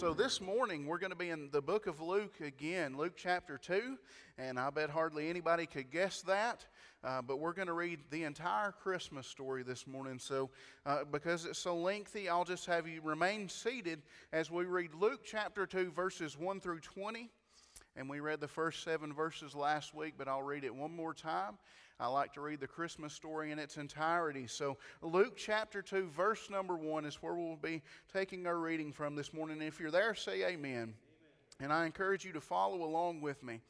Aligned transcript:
So 0.00 0.14
this 0.14 0.40
morning 0.40 0.86
we're 0.86 0.96
going 0.96 1.10
to 1.10 1.16
be 1.18 1.28
in 1.28 1.50
the 1.52 1.60
book 1.60 1.86
of 1.86 2.00
Luke 2.00 2.40
again, 2.40 2.96
Luke 2.96 3.12
chapter 3.18 3.58
2, 3.58 3.98
and 4.38 4.58
I 4.58 4.70
bet 4.70 4.88
hardly 4.88 5.28
anybody 5.28 5.66
could 5.66 5.90
guess 5.90 6.22
that. 6.22 6.64
Uh, 7.04 7.20
but 7.20 7.38
we're 7.38 7.52
going 7.52 7.66
to 7.66 7.74
read 7.74 7.98
the 8.08 8.24
entire 8.24 8.72
Christmas 8.72 9.26
story 9.26 9.62
this 9.62 9.86
morning. 9.86 10.18
So, 10.18 10.48
uh, 10.86 11.00
because 11.12 11.44
it's 11.44 11.58
so 11.58 11.76
lengthy, 11.76 12.30
I'll 12.30 12.46
just 12.46 12.64
have 12.64 12.88
you 12.88 13.02
remain 13.04 13.46
seated 13.50 14.00
as 14.32 14.50
we 14.50 14.64
read 14.64 14.94
Luke 14.94 15.20
chapter 15.22 15.66
2, 15.66 15.90
verses 15.90 16.38
1 16.38 16.60
through 16.60 16.80
20. 16.80 17.28
And 17.96 18.08
we 18.08 18.20
read 18.20 18.40
the 18.40 18.48
first 18.48 18.84
seven 18.84 19.12
verses 19.12 19.54
last 19.54 19.94
week, 19.94 20.14
but 20.16 20.28
I'll 20.28 20.42
read 20.42 20.64
it 20.64 20.74
one 20.74 20.94
more 20.94 21.12
time. 21.12 21.58
I 21.98 22.06
like 22.06 22.32
to 22.34 22.40
read 22.40 22.60
the 22.60 22.66
Christmas 22.66 23.12
story 23.12 23.50
in 23.50 23.58
its 23.58 23.76
entirety. 23.76 24.46
So, 24.46 24.78
Luke 25.02 25.36
chapter 25.36 25.82
2, 25.82 26.08
verse 26.08 26.48
number 26.48 26.76
1 26.76 27.04
is 27.04 27.16
where 27.16 27.34
we'll 27.34 27.56
be 27.56 27.82
taking 28.12 28.46
our 28.46 28.56
reading 28.56 28.90
from 28.90 29.16
this 29.16 29.34
morning. 29.34 29.60
If 29.60 29.78
you're 29.78 29.90
there, 29.90 30.14
say 30.14 30.44
amen. 30.44 30.54
amen. 30.54 30.94
And 31.60 31.72
I 31.72 31.84
encourage 31.84 32.24
you 32.24 32.32
to 32.32 32.40
follow 32.40 32.84
along 32.84 33.20
with 33.20 33.42
me. 33.42 33.60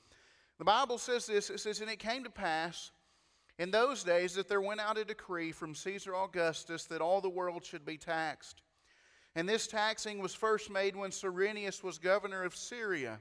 The 0.59 0.65
Bible 0.65 0.99
says 0.99 1.27
this 1.27 1.51
it 1.51 1.59
says, 1.59 1.81
And 1.81 1.91
it 1.91 1.99
came 1.99 2.23
to 2.23 2.31
pass 2.31 2.93
in 3.59 3.71
those 3.71 4.05
days 4.05 4.35
that 4.35 4.49
there 4.49 4.61
went 4.61 4.81
out 4.81 4.97
a 4.97 5.05
decree 5.05 5.53
from 5.53 5.75
Caesar 5.75 6.15
Augustus 6.15 6.85
that 6.85 7.01
all 7.01 7.21
the 7.21 7.29
world 7.29 7.65
should 7.65 7.85
be 7.85 7.97
taxed. 7.97 8.63
And 9.35 9.49
this 9.49 9.67
taxing 9.67 10.21
was 10.21 10.35
first 10.35 10.71
made 10.71 10.95
when 10.95 11.11
Cyrenius 11.11 11.83
was 11.83 11.99
governor 11.99 12.45
of 12.45 12.55
Syria. 12.55 13.21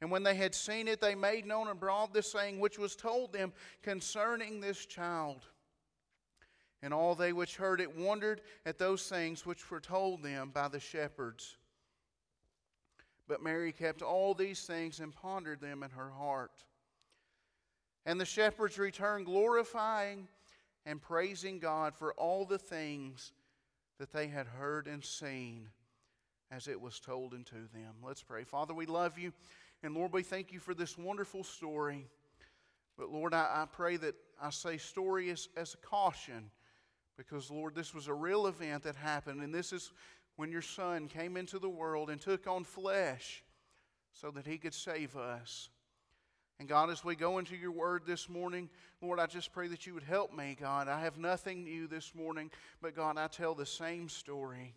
And 0.00 0.10
when 0.10 0.22
they 0.22 0.34
had 0.34 0.54
seen 0.54 0.86
it, 0.86 1.00
they 1.00 1.14
made 1.14 1.44
known 1.44 1.68
abroad 1.68 2.10
the 2.12 2.22
saying 2.22 2.60
which 2.60 2.78
was 2.78 2.94
told 2.94 3.32
them 3.32 3.52
concerning 3.82 4.60
this 4.60 4.86
child. 4.86 5.44
And 6.82 6.94
all 6.94 7.16
they 7.16 7.32
which 7.32 7.56
heard 7.56 7.80
it 7.80 7.96
wondered 7.96 8.40
at 8.64 8.78
those 8.78 9.08
things 9.08 9.44
which 9.44 9.70
were 9.70 9.80
told 9.80 10.22
them 10.22 10.50
by 10.54 10.68
the 10.68 10.78
shepherds. 10.78 11.56
But 13.26 13.42
Mary 13.42 13.72
kept 13.72 14.00
all 14.00 14.34
these 14.34 14.62
things 14.62 15.00
and 15.00 15.12
pondered 15.12 15.60
them 15.60 15.82
in 15.82 15.90
her 15.90 16.10
heart. 16.10 16.64
And 18.06 18.20
the 18.20 18.24
shepherds 18.24 18.78
returned, 18.78 19.26
glorifying 19.26 20.28
and 20.86 21.02
praising 21.02 21.58
God 21.58 21.94
for 21.94 22.14
all 22.14 22.46
the 22.46 22.58
things 22.58 23.32
that 23.98 24.12
they 24.12 24.28
had 24.28 24.46
heard 24.46 24.86
and 24.86 25.04
seen 25.04 25.68
as 26.50 26.68
it 26.68 26.80
was 26.80 27.00
told 27.00 27.34
unto 27.34 27.68
them. 27.74 27.96
Let's 28.02 28.22
pray. 28.22 28.44
Father, 28.44 28.72
we 28.72 28.86
love 28.86 29.18
you. 29.18 29.32
And 29.82 29.94
Lord, 29.94 30.12
we 30.12 30.22
thank 30.22 30.52
you 30.52 30.58
for 30.58 30.74
this 30.74 30.98
wonderful 30.98 31.44
story. 31.44 32.06
But 32.96 33.10
Lord, 33.10 33.32
I, 33.32 33.62
I 33.62 33.66
pray 33.70 33.96
that 33.98 34.14
I 34.40 34.50
say 34.50 34.76
story 34.76 35.30
as, 35.30 35.48
as 35.56 35.74
a 35.74 35.86
caution 35.86 36.50
because, 37.16 37.50
Lord, 37.50 37.74
this 37.74 37.94
was 37.94 38.08
a 38.08 38.14
real 38.14 38.46
event 38.46 38.84
that 38.84 38.96
happened, 38.96 39.42
and 39.42 39.52
this 39.52 39.72
is 39.72 39.92
when 40.36 40.52
your 40.52 40.62
Son 40.62 41.08
came 41.08 41.36
into 41.36 41.58
the 41.58 41.68
world 41.68 42.10
and 42.10 42.20
took 42.20 42.46
on 42.46 42.62
flesh 42.64 43.42
so 44.12 44.30
that 44.30 44.46
he 44.46 44.56
could 44.56 44.74
save 44.74 45.16
us. 45.16 45.68
And 46.60 46.68
God, 46.68 46.90
as 46.90 47.04
we 47.04 47.14
go 47.14 47.38
into 47.38 47.56
your 47.56 47.70
word 47.70 48.02
this 48.04 48.28
morning, 48.28 48.68
Lord, 49.00 49.20
I 49.20 49.26
just 49.26 49.52
pray 49.52 49.68
that 49.68 49.86
you 49.86 49.94
would 49.94 50.02
help 50.02 50.36
me, 50.36 50.56
God. 50.60 50.88
I 50.88 51.00
have 51.00 51.18
nothing 51.18 51.62
new 51.62 51.86
this 51.86 52.14
morning, 52.16 52.50
but 52.82 52.96
God, 52.96 53.16
I 53.16 53.28
tell 53.28 53.54
the 53.54 53.66
same 53.66 54.08
story. 54.08 54.74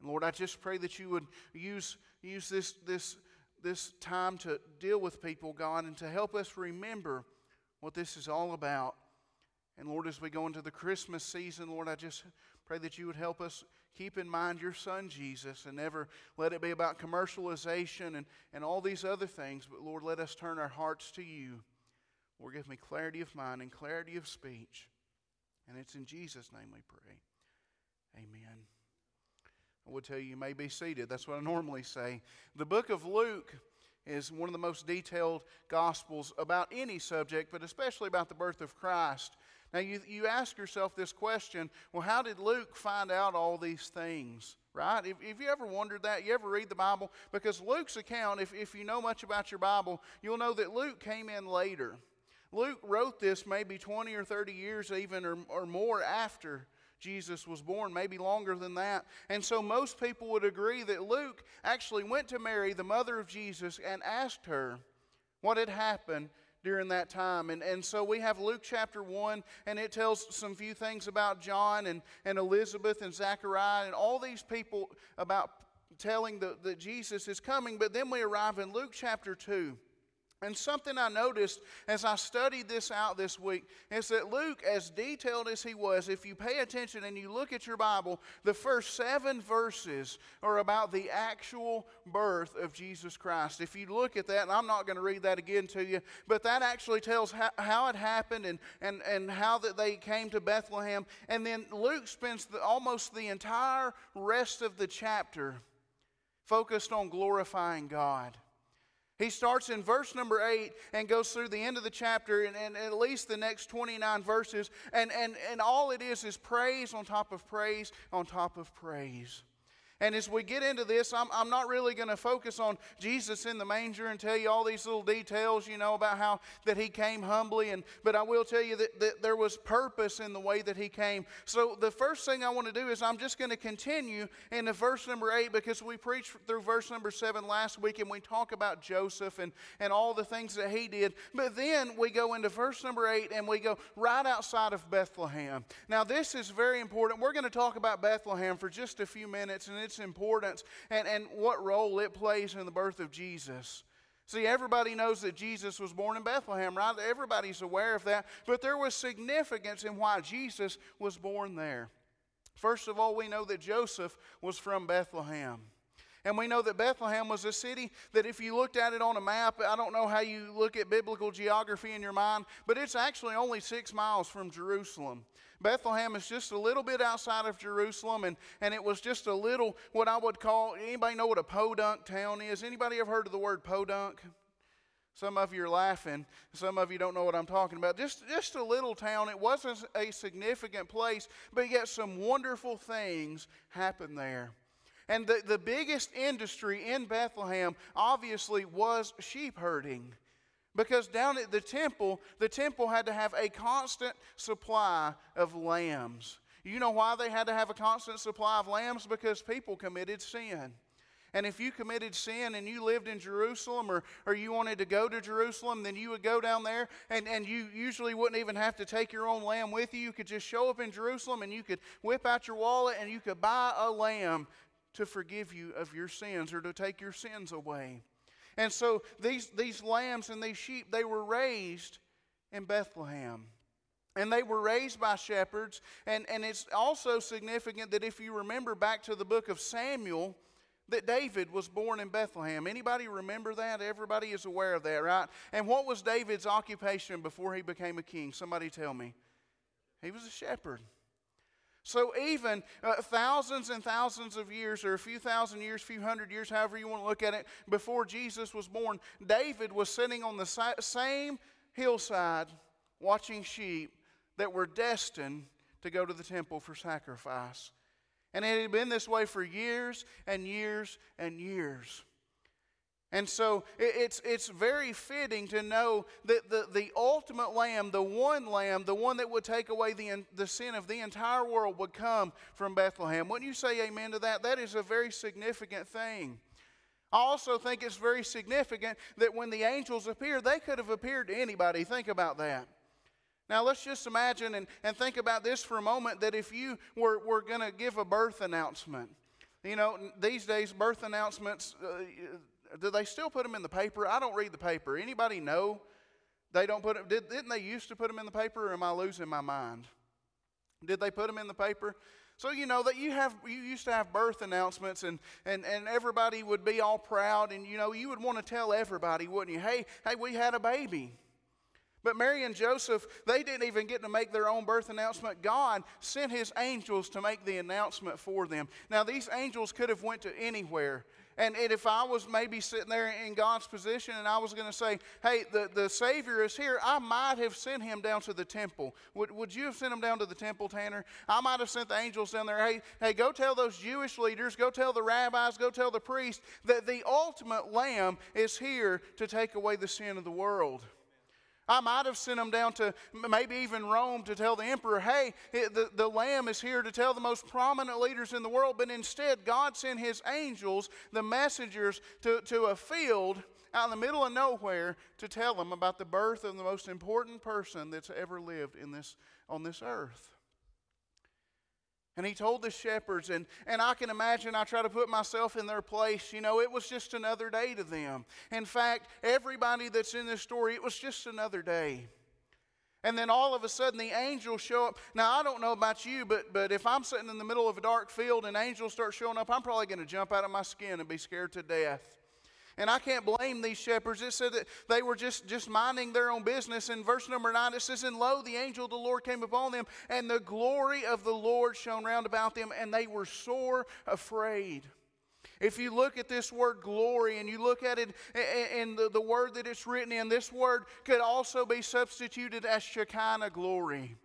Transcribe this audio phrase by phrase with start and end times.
[0.00, 3.16] And Lord, I just pray that you would use, use this, this,
[3.62, 7.24] this time to deal with people, God, and to help us remember
[7.80, 8.94] what this is all about.
[9.78, 12.24] And Lord, as we go into the Christmas season, Lord, I just
[12.66, 13.64] pray that you would help us
[13.96, 18.64] keep in mind your son Jesus and never let it be about commercialization and, and
[18.64, 19.66] all these other things.
[19.70, 21.62] But Lord, let us turn our hearts to you.
[22.40, 24.88] Lord, give me clarity of mind and clarity of speech.
[25.68, 27.20] And it's in Jesus' name we pray.
[28.16, 28.77] Amen.
[29.88, 31.08] I would tell you, you may be seated.
[31.08, 32.20] That's what I normally say.
[32.56, 33.54] The book of Luke
[34.06, 38.60] is one of the most detailed gospels about any subject, but especially about the birth
[38.60, 39.36] of Christ.
[39.72, 43.88] Now, you, you ask yourself this question well, how did Luke find out all these
[43.88, 44.56] things?
[44.74, 45.06] Right?
[45.06, 47.10] If, if you ever wondered that, you ever read the Bible?
[47.32, 51.00] Because Luke's account, if, if you know much about your Bible, you'll know that Luke
[51.00, 51.96] came in later.
[52.52, 56.66] Luke wrote this maybe 20 or 30 years, even or, or more after
[57.00, 59.06] Jesus was born, maybe longer than that.
[59.28, 63.26] And so most people would agree that Luke actually went to Mary, the mother of
[63.26, 64.78] Jesus, and asked her
[65.40, 66.30] what had happened
[66.64, 67.50] during that time.
[67.50, 71.40] And, and so we have Luke chapter 1, and it tells some few things about
[71.40, 75.50] John and, and Elizabeth and Zachariah and all these people about
[75.98, 77.78] telling the, that Jesus is coming.
[77.78, 79.76] But then we arrive in Luke chapter 2.
[80.40, 84.88] And something I noticed as I studied this out this week is that Luke, as
[84.88, 88.54] detailed as he was, if you pay attention and you look at your Bible, the
[88.54, 93.60] first seven verses are about the actual birth of Jesus Christ.
[93.60, 96.00] If you look at that, and I'm not going to read that again to you,
[96.28, 100.30] but that actually tells how, how it happened and, and, and how that they came
[100.30, 101.04] to Bethlehem.
[101.28, 105.56] And then Luke spends the, almost the entire rest of the chapter
[106.44, 108.36] focused on glorifying God.
[109.18, 112.56] He starts in verse number 8 and goes through the end of the chapter and,
[112.56, 114.70] and, at least the next 29 verses.
[114.92, 118.72] And, and, and all it is is praise on top of praise on top of
[118.74, 119.42] praise.
[120.00, 123.46] And as we get into this, I'm, I'm not really going to focus on Jesus
[123.46, 126.76] in the manger and tell you all these little details, you know, about how that
[126.76, 127.70] he came humbly.
[127.70, 130.76] And but I will tell you that, that there was purpose in the way that
[130.76, 131.26] he came.
[131.46, 134.66] So the first thing I want to do is I'm just going to continue in
[134.66, 138.20] the verse number eight because we preached through verse number seven last week and we
[138.20, 139.50] talk about Joseph and,
[139.80, 141.14] and all the things that he did.
[141.34, 145.64] But then we go into verse number eight and we go right outside of Bethlehem.
[145.88, 147.20] Now this is very important.
[147.20, 151.08] We're going to talk about Bethlehem for just a few minutes and its importance and,
[151.08, 153.84] and what role it plays in the birth of Jesus.
[154.26, 156.94] See, everybody knows that Jesus was born in Bethlehem, right?
[157.08, 158.26] Everybody's aware of that.
[158.46, 161.88] But there was significance in why Jesus was born there.
[162.54, 165.60] First of all, we know that Joseph was from Bethlehem.
[166.24, 169.16] And we know that Bethlehem was a city that, if you looked at it on
[169.16, 172.76] a map, I don't know how you look at biblical geography in your mind, but
[172.76, 175.24] it's actually only six miles from Jerusalem.
[175.60, 179.34] Bethlehem is just a little bit outside of Jerusalem, and, and it was just a
[179.34, 182.62] little, what I would call, anybody know what a podunk town is?
[182.62, 184.20] Anybody ever heard of the word podunk?
[185.14, 186.26] Some of you are laughing.
[186.52, 187.98] Some of you don't know what I'm talking about.
[187.98, 189.28] Just, just a little town.
[189.28, 194.52] It wasn't a significant place, but yet some wonderful things happened there.
[195.08, 200.12] And the, the biggest industry in Bethlehem obviously was sheep herding.
[200.76, 206.38] Because down at the temple, the temple had to have a constant supply of lambs.
[206.62, 209.06] You know why they had to have a constant supply of lambs?
[209.06, 210.72] Because people committed sin.
[211.34, 214.86] And if you committed sin and you lived in Jerusalem or, or you wanted to
[214.86, 218.56] go to Jerusalem, then you would go down there and, and you usually wouldn't even
[218.56, 220.00] have to take your own lamb with you.
[220.00, 223.10] You could just show up in Jerusalem and you could whip out your wallet and
[223.10, 224.46] you could buy a lamb
[224.94, 228.02] to forgive you of your sins or to take your sins away.
[228.56, 231.98] And so these, these lambs and these sheep, they were raised
[232.52, 233.44] in Bethlehem.
[234.16, 235.80] And they were raised by shepherds.
[236.06, 240.36] And, and it's also significant that if you remember back to the book of Samuel,
[240.88, 242.66] that David was born in Bethlehem.
[242.66, 243.80] Anybody remember that?
[243.80, 245.28] Everybody is aware of that, right?
[245.52, 248.32] And what was David's occupation before he became a king?
[248.32, 249.14] Somebody tell me.
[250.02, 250.80] He was a shepherd.
[251.88, 256.30] So, even uh, thousands and thousands of years, or a few thousand years, few hundred
[256.30, 260.22] years, however you want to look at it, before Jesus was born, David was sitting
[260.22, 260.44] on the
[260.80, 261.38] same
[261.72, 262.48] hillside
[263.00, 263.94] watching sheep
[264.36, 265.46] that were destined
[265.80, 267.70] to go to the temple for sacrifice.
[268.34, 272.04] And it had been this way for years and years and years.
[273.10, 278.44] And so it's, it's very fitting to know that the, the ultimate lamb, the one
[278.44, 281.94] lamb, the one that would take away the, the sin of the entire world, would
[281.94, 283.26] come from Bethlehem.
[283.28, 284.42] Wouldn't you say amen to that?
[284.42, 286.38] That is a very significant thing.
[287.10, 291.28] I also think it's very significant that when the angels appeared, they could have appeared
[291.28, 291.84] to anybody.
[291.84, 292.68] Think about that.
[293.48, 296.76] Now, let's just imagine and, and think about this for a moment that if you
[296.94, 299.08] were, were going to give a birth announcement,
[299.64, 301.74] you know, these days, birth announcements.
[301.82, 302.04] Uh,
[302.80, 304.06] do they still put them in the paper?
[304.06, 304.96] I don't read the paper.
[304.96, 305.80] Anybody know?
[306.52, 307.08] They don't put it.
[307.08, 309.40] Did, didn't they used to put them in the paper, or am I losing my
[309.40, 309.84] mind?
[310.84, 311.96] Did they put them in the paper?
[312.38, 315.88] So you know that you have you used to have birth announcements and, and, and
[315.88, 319.56] everybody would be all proud and you know you would want to tell everybody, wouldn't
[319.56, 319.60] you?
[319.60, 321.12] Hey, hey, we had a baby.
[322.04, 325.42] But Mary and Joseph, they didn't even get to make their own birth announcement.
[325.42, 328.68] God sent his angels to make the announcement for them.
[328.88, 331.04] Now these angels could have went to anywhere.
[331.38, 334.66] And, and if I was maybe sitting there in God's position and I was going
[334.66, 338.32] to say, hey, the, the Savior is here, I might have sent him down to
[338.32, 338.94] the temple.
[339.14, 341.04] Would, would you have sent him down to the temple, Tanner?
[341.28, 344.56] I might have sent the angels down there, hey, hey, go tell those Jewish leaders,
[344.56, 349.28] go tell the rabbis, go tell the priests that the ultimate lamb is here to
[349.28, 350.82] take away the sin of the world.
[351.68, 352.94] I might have sent them down to
[353.28, 356.90] maybe even Rome to tell the emperor, hey, eh, the, the lamb is here to
[356.90, 358.76] tell the most prominent leaders in the world.
[358.78, 363.42] But instead, God sent his angels, the messengers, to, to a field
[363.74, 366.88] out in the middle of nowhere to tell them about the birth of the most
[366.88, 369.16] important person that's ever lived in this,
[369.48, 370.37] on this earth.
[372.18, 375.54] And he told the shepherds, and, and I can imagine, I try to put myself
[375.54, 376.32] in their place.
[376.32, 378.24] You know, it was just another day to them.
[378.50, 382.08] In fact, everybody that's in this story, it was just another day.
[383.04, 384.98] And then all of a sudden the angels show up.
[385.14, 387.78] Now, I don't know about you, but, but if I'm sitting in the middle of
[387.78, 390.50] a dark field and angels start showing up, I'm probably going to jump out of
[390.50, 392.16] my skin and be scared to death.
[392.78, 394.22] And I can't blame these shepherds.
[394.22, 396.88] It said that they were just, just minding their own business.
[396.88, 399.72] In verse number 9, it says, And lo, the angel of the Lord came upon
[399.72, 403.86] them, and the glory of the Lord shone round about them, and they were sore
[404.06, 404.84] afraid.
[405.60, 408.10] If you look at this word glory and you look at it
[408.76, 412.84] in the, the word that it's written in, this word could also be substituted as
[412.84, 414.16] Shekinah glory.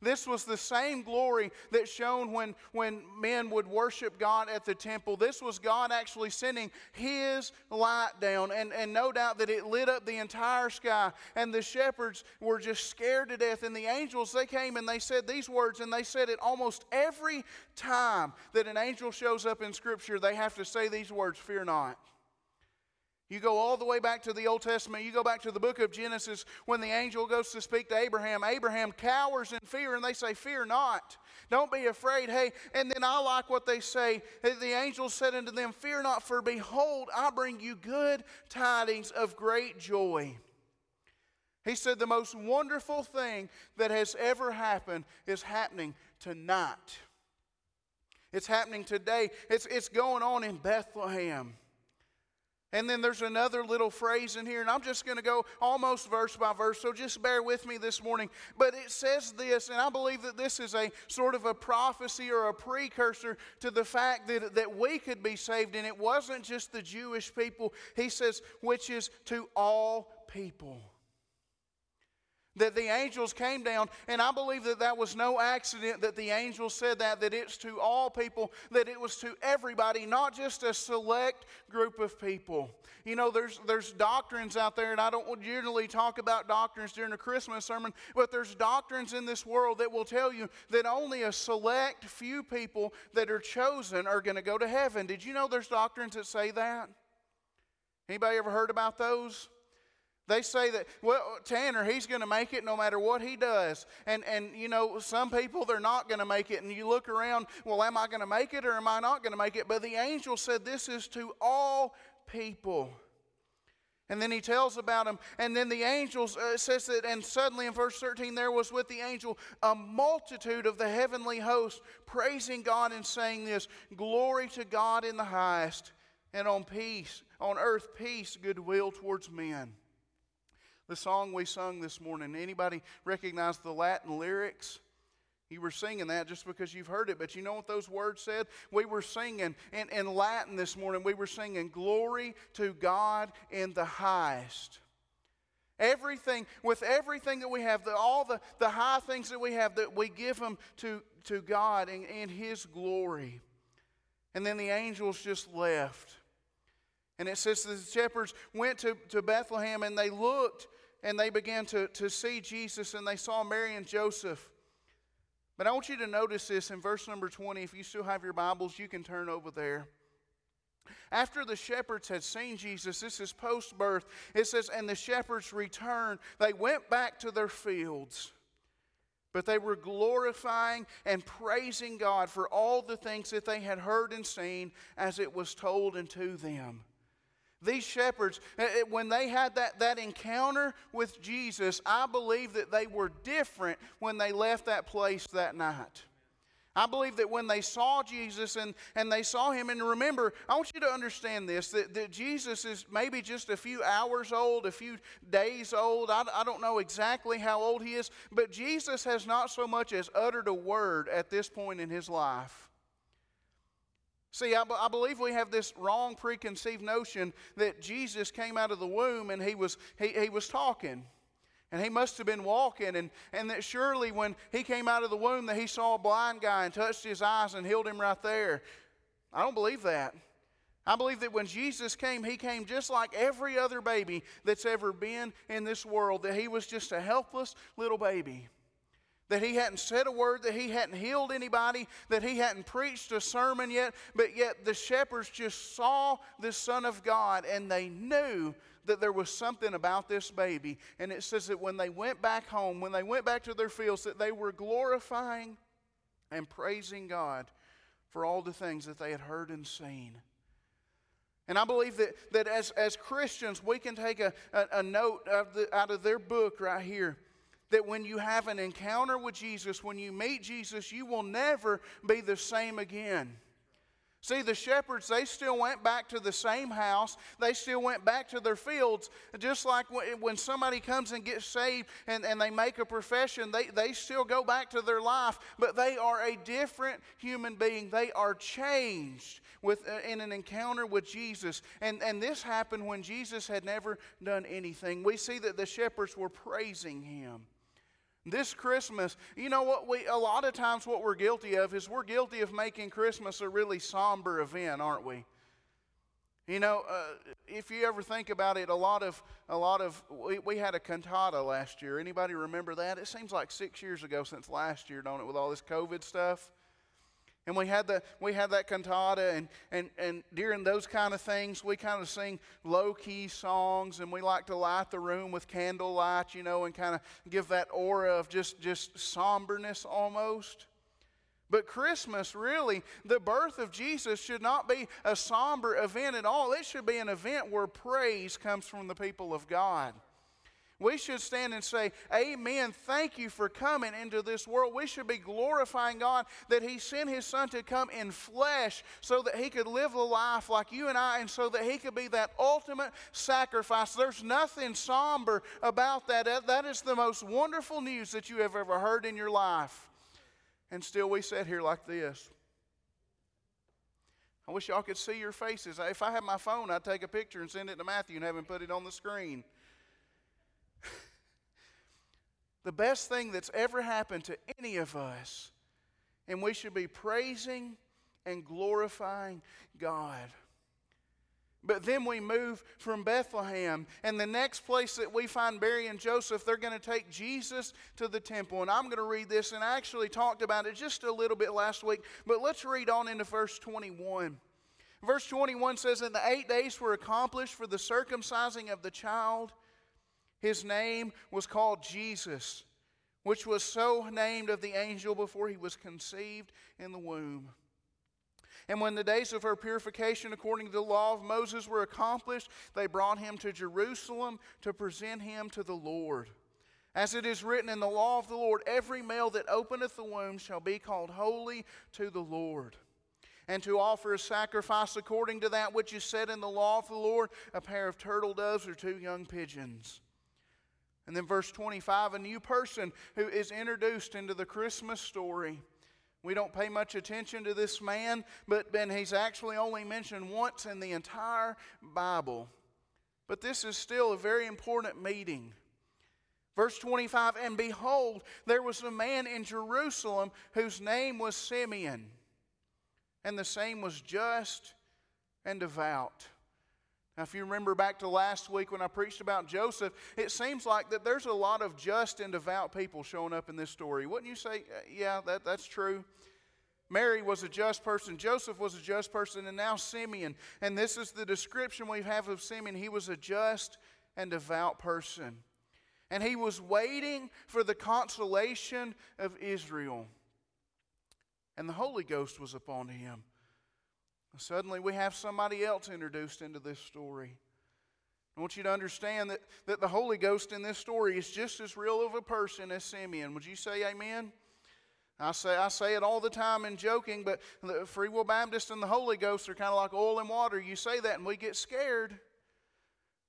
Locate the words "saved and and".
281.46-282.40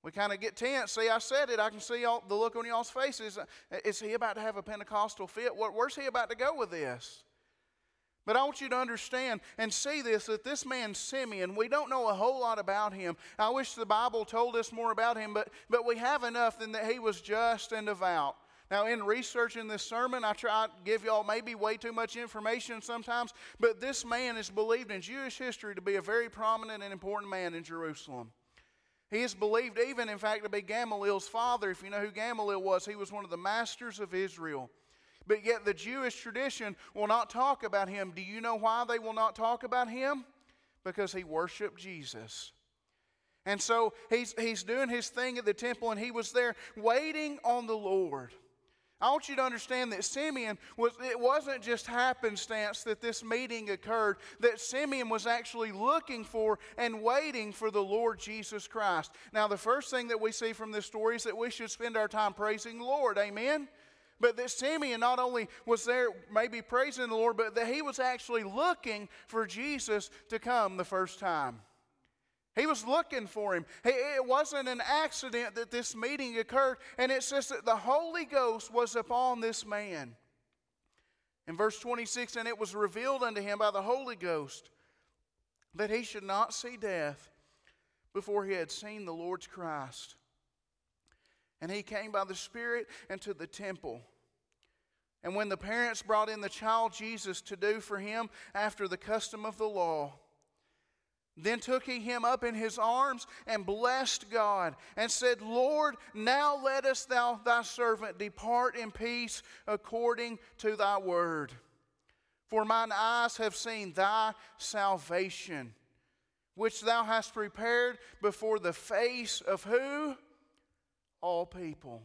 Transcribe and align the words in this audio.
We 0.04 0.12
kind 0.12 0.32
of 0.32 0.40
get 0.40 0.54
tense. 0.54 0.92
See, 0.92 1.08
I 1.08 1.18
said 1.18 1.50
it. 1.50 1.58
I 1.58 1.70
can 1.70 1.80
see 1.80 2.04
all, 2.04 2.22
the 2.28 2.36
look 2.36 2.54
on 2.54 2.64
y'all's 2.64 2.88
faces. 2.88 3.36
Is 3.84 3.98
he 3.98 4.12
about 4.12 4.36
to 4.36 4.40
have 4.40 4.56
a 4.56 4.62
Pentecostal 4.62 5.26
fit? 5.26 5.50
Where's 5.56 5.96
he 5.96 6.06
about 6.06 6.30
to 6.30 6.36
go 6.36 6.54
with 6.56 6.70
this? 6.70 7.24
But 8.26 8.36
I 8.36 8.44
want 8.44 8.60
you 8.60 8.68
to 8.68 8.76
understand 8.76 9.40
and 9.58 9.72
see 9.72 10.02
this 10.02 10.26
that 10.26 10.44
this 10.44 10.66
man 10.66 10.94
Simeon, 10.94 11.56
we 11.56 11.68
don't 11.68 11.90
know 11.90 12.08
a 12.08 12.14
whole 12.14 12.40
lot 12.40 12.58
about 12.58 12.92
him. 12.92 13.16
I 13.38 13.50
wish 13.50 13.74
the 13.74 13.86
Bible 13.86 14.24
told 14.24 14.56
us 14.56 14.72
more 14.72 14.92
about 14.92 15.16
him, 15.16 15.34
but, 15.34 15.48
but 15.68 15.86
we 15.86 15.96
have 15.96 16.22
enough 16.22 16.58
that 16.58 16.90
he 16.90 16.98
was 16.98 17.20
just 17.20 17.72
and 17.72 17.86
devout. 17.86 18.36
Now, 18.70 18.86
in 18.86 19.02
researching 19.02 19.66
this 19.66 19.82
sermon, 19.82 20.24
I 20.24 20.32
try 20.32 20.66
to 20.66 20.72
give 20.84 21.02
y'all 21.02 21.24
maybe 21.24 21.56
way 21.56 21.76
too 21.76 21.92
much 21.92 22.14
information 22.14 22.80
sometimes, 22.82 23.34
but 23.58 23.80
this 23.80 24.04
man 24.04 24.36
is 24.36 24.48
believed 24.48 24.92
in 24.92 25.00
Jewish 25.00 25.38
history 25.38 25.74
to 25.74 25.80
be 25.80 25.96
a 25.96 26.02
very 26.02 26.28
prominent 26.28 26.84
and 26.84 26.92
important 26.92 27.30
man 27.30 27.54
in 27.54 27.64
Jerusalem. 27.64 28.30
He 29.10 29.22
is 29.22 29.34
believed, 29.34 29.80
even 29.80 30.08
in 30.08 30.18
fact, 30.18 30.44
to 30.44 30.48
be 30.48 30.62
Gamaliel's 30.62 31.26
father. 31.26 31.70
If 31.70 31.82
you 31.82 31.90
know 31.90 31.98
who 31.98 32.12
Gamaliel 32.12 32.62
was, 32.62 32.86
he 32.86 32.94
was 32.94 33.10
one 33.10 33.24
of 33.24 33.30
the 33.30 33.36
masters 33.36 33.98
of 33.98 34.14
Israel. 34.14 34.70
But 35.30 35.44
yet 35.44 35.64
the 35.64 35.72
Jewish 35.72 36.20
tradition 36.20 36.74
will 36.92 37.06
not 37.06 37.30
talk 37.30 37.62
about 37.62 37.88
him. 37.88 38.12
Do 38.16 38.20
you 38.20 38.40
know 38.40 38.56
why 38.56 38.84
they 38.84 38.98
will 38.98 39.12
not 39.12 39.36
talk 39.36 39.62
about 39.62 39.88
him? 39.88 40.24
Because 40.82 41.12
he 41.12 41.22
worshiped 41.22 41.78
Jesus. 41.78 42.50
And 43.46 43.62
so 43.62 43.92
he's, 44.10 44.34
he's 44.36 44.64
doing 44.64 44.88
his 44.88 45.08
thing 45.08 45.38
at 45.38 45.44
the 45.44 45.54
temple, 45.54 45.92
and 45.92 46.00
he 46.00 46.10
was 46.10 46.32
there 46.32 46.56
waiting 46.76 47.38
on 47.44 47.68
the 47.68 47.76
Lord. 47.76 48.32
I 49.00 49.12
want 49.12 49.28
you 49.28 49.36
to 49.36 49.42
understand 49.42 49.92
that 49.92 50.02
Simeon 50.02 50.58
was, 50.76 50.94
it 51.00 51.20
wasn't 51.20 51.62
just 51.62 51.86
happenstance 51.86 52.82
that 52.82 53.00
this 53.00 53.22
meeting 53.22 53.70
occurred, 53.70 54.16
that 54.40 54.58
Simeon 54.58 55.08
was 55.08 55.28
actually 55.28 55.70
looking 55.70 56.24
for 56.24 56.58
and 56.76 57.04
waiting 57.04 57.52
for 57.52 57.70
the 57.70 57.82
Lord 57.82 58.18
Jesus 58.18 58.66
Christ. 58.66 59.12
Now, 59.32 59.46
the 59.46 59.56
first 59.56 59.92
thing 59.92 60.08
that 60.08 60.20
we 60.20 60.32
see 60.32 60.52
from 60.52 60.72
this 60.72 60.86
story 60.86 61.14
is 61.14 61.22
that 61.22 61.36
we 61.36 61.50
should 61.50 61.70
spend 61.70 61.96
our 61.96 62.08
time 62.08 62.34
praising 62.34 62.78
the 62.78 62.84
Lord. 62.84 63.16
Amen? 63.16 63.68
But 64.20 64.36
that 64.36 64.50
Simeon 64.50 65.00
not 65.00 65.18
only 65.18 65.48
was 65.64 65.84
there 65.84 66.08
maybe 66.32 66.60
praising 66.60 67.08
the 67.08 67.14
Lord, 67.14 67.36
but 67.36 67.54
that 67.54 67.66
he 67.66 67.80
was 67.80 67.98
actually 67.98 68.44
looking 68.44 69.08
for 69.26 69.46
Jesus 69.46 70.10
to 70.28 70.38
come 70.38 70.76
the 70.76 70.84
first 70.84 71.18
time. 71.18 71.60
He 72.54 72.66
was 72.66 72.84
looking 72.84 73.26
for 73.26 73.54
him. 73.54 73.64
It 73.84 74.26
wasn't 74.26 74.68
an 74.68 74.82
accident 74.84 75.54
that 75.54 75.70
this 75.70 75.96
meeting 75.96 76.38
occurred, 76.38 76.78
and 76.98 77.10
it 77.10 77.22
says 77.22 77.48
that 77.48 77.64
the 77.64 77.76
Holy 77.76 78.24
Ghost 78.24 78.72
was 78.72 78.96
upon 78.96 79.40
this 79.40 79.64
man. 79.64 80.14
In 81.46 81.56
verse 81.56 81.78
26, 81.78 82.36
and 82.36 82.46
it 82.46 82.58
was 82.58 82.74
revealed 82.74 83.22
unto 83.22 83.40
him 83.40 83.58
by 83.58 83.70
the 83.70 83.82
Holy 83.82 84.16
Ghost 84.16 84.68
that 85.74 85.90
he 85.90 86.02
should 86.02 86.24
not 86.24 86.52
see 86.52 86.76
death 86.76 87.30
before 88.12 88.44
he 88.44 88.52
had 88.52 88.70
seen 88.70 89.04
the 89.04 89.14
Lord's 89.14 89.46
Christ. 89.46 90.16
And 91.60 91.70
he 91.70 91.82
came 91.82 92.10
by 92.10 92.24
the 92.24 92.34
Spirit 92.34 92.88
into 93.08 93.34
the 93.34 93.46
temple. 93.46 94.02
And 95.22 95.34
when 95.34 95.48
the 95.48 95.56
parents 95.56 96.02
brought 96.02 96.30
in 96.30 96.40
the 96.40 96.48
child 96.48 96.92
Jesus 96.92 97.40
to 97.42 97.56
do 97.56 97.80
for 97.80 97.98
him 97.98 98.30
after 98.54 98.88
the 98.88 98.96
custom 98.96 99.44
of 99.44 99.58
the 99.58 99.68
law, 99.68 100.14
then 101.36 101.60
took 101.60 101.84
he 101.84 102.00
him 102.00 102.24
up 102.24 102.42
in 102.44 102.54
his 102.54 102.78
arms 102.78 103.26
and 103.46 103.64
blessed 103.64 104.30
God 104.30 104.76
and 104.96 105.10
said, 105.10 105.40
Lord, 105.40 105.96
now 106.14 106.60
lettest 106.62 107.08
thou 107.08 107.40
thy 107.44 107.62
servant 107.62 108.18
depart 108.18 108.76
in 108.76 108.90
peace 108.90 109.42
according 109.66 110.38
to 110.58 110.76
thy 110.76 110.98
word. 110.98 111.52
For 112.48 112.64
mine 112.64 112.90
eyes 112.92 113.36
have 113.36 113.54
seen 113.54 113.92
thy 113.92 114.32
salvation, 114.58 115.72
which 116.56 116.80
thou 116.80 117.04
hast 117.04 117.32
prepared 117.32 117.98
before 118.20 118.58
the 118.58 118.72
face 118.72 119.40
of 119.40 119.64
who? 119.64 120.16
All 121.20 121.46
people 121.46 122.02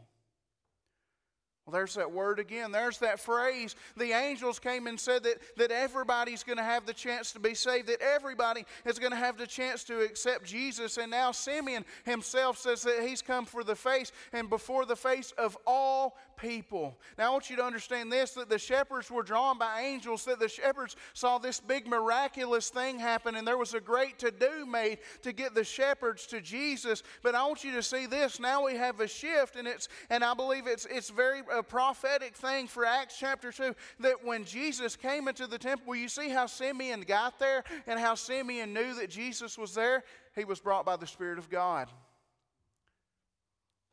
well, 1.65 1.73
there's 1.73 1.95
that 1.95 2.11
word 2.11 2.37
again. 2.37 2.71
There's 2.71 2.99
that 2.99 3.19
phrase. 3.19 3.75
The 3.97 4.11
angels 4.11 4.59
came 4.59 4.85
and 4.85 4.99
said 4.99 5.23
that, 5.23 5.37
that 5.57 5.71
everybody's 5.71 6.43
going 6.43 6.59
to 6.59 6.63
have 6.63 6.85
the 6.85 6.93
chance 6.93 7.31
to 7.31 7.39
be 7.39 7.55
saved, 7.55 7.87
that 7.87 8.01
everybody 8.01 8.65
is 8.85 8.99
going 8.99 9.11
to 9.11 9.17
have 9.17 9.37
the 9.37 9.47
chance 9.47 9.83
to 9.85 10.01
accept 10.01 10.45
Jesus. 10.45 10.97
And 10.97 11.09
now 11.09 11.31
Simeon 11.31 11.83
himself 12.03 12.59
says 12.59 12.83
that 12.83 13.01
he's 13.01 13.23
come 13.23 13.45
for 13.45 13.63
the 13.63 13.75
face 13.75 14.11
and 14.31 14.47
before 14.47 14.85
the 14.85 14.95
face 14.95 15.31
of 15.39 15.57
all 15.65 16.17
people. 16.37 16.97
Now, 17.17 17.27
I 17.27 17.29
want 17.29 17.49
you 17.49 17.55
to 17.57 17.63
understand 17.63 18.11
this 18.11 18.31
that 18.31 18.49
the 18.49 18.59
shepherds 18.59 19.09
were 19.09 19.23
drawn 19.23 19.57
by 19.57 19.81
angels, 19.81 20.25
that 20.25 20.39
the 20.39 20.49
shepherds 20.49 20.95
saw 21.13 21.37
this 21.37 21.59
big 21.59 21.87
miraculous 21.87 22.69
thing 22.69 22.99
happen, 22.99 23.35
and 23.35 23.47
there 23.47 23.57
was 23.57 23.73
a 23.73 23.79
great 23.79 24.19
to 24.19 24.31
do 24.31 24.65
made 24.65 24.99
to 25.21 25.31
get 25.31 25.55
the 25.55 25.63
shepherds 25.63 26.25
to 26.27 26.41
Jesus. 26.41 27.03
But 27.23 27.35
I 27.35 27.45
want 27.45 27.63
you 27.63 27.73
to 27.73 27.83
see 27.83 28.05
this. 28.05 28.39
Now 28.39 28.65
we 28.65 28.75
have 28.75 28.99
a 28.99 29.07
shift, 29.07 29.55
and 29.55 29.67
it's 29.67 29.87
and 30.09 30.23
I 30.23 30.33
believe 30.33 30.67
it's 30.67 30.85
it's 30.85 31.09
very 31.09 31.41
a 31.51 31.63
prophetic 31.63 32.35
thing 32.35 32.67
for 32.67 32.85
Acts 32.85 33.17
chapter 33.19 33.51
2 33.51 33.75
that 34.01 34.23
when 34.23 34.45
Jesus 34.45 34.95
came 34.95 35.27
into 35.27 35.47
the 35.47 35.57
temple, 35.57 35.95
you 35.95 36.07
see 36.07 36.29
how 36.29 36.45
Simeon 36.45 37.01
got 37.01 37.39
there 37.39 37.63
and 37.87 37.99
how 37.99 38.15
Simeon 38.15 38.73
knew 38.73 38.93
that 38.95 39.09
Jesus 39.09 39.57
was 39.57 39.73
there? 39.73 40.03
He 40.35 40.45
was 40.45 40.59
brought 40.59 40.85
by 40.85 40.97
the 40.97 41.07
Spirit 41.07 41.39
of 41.39 41.49
God. 41.49 41.89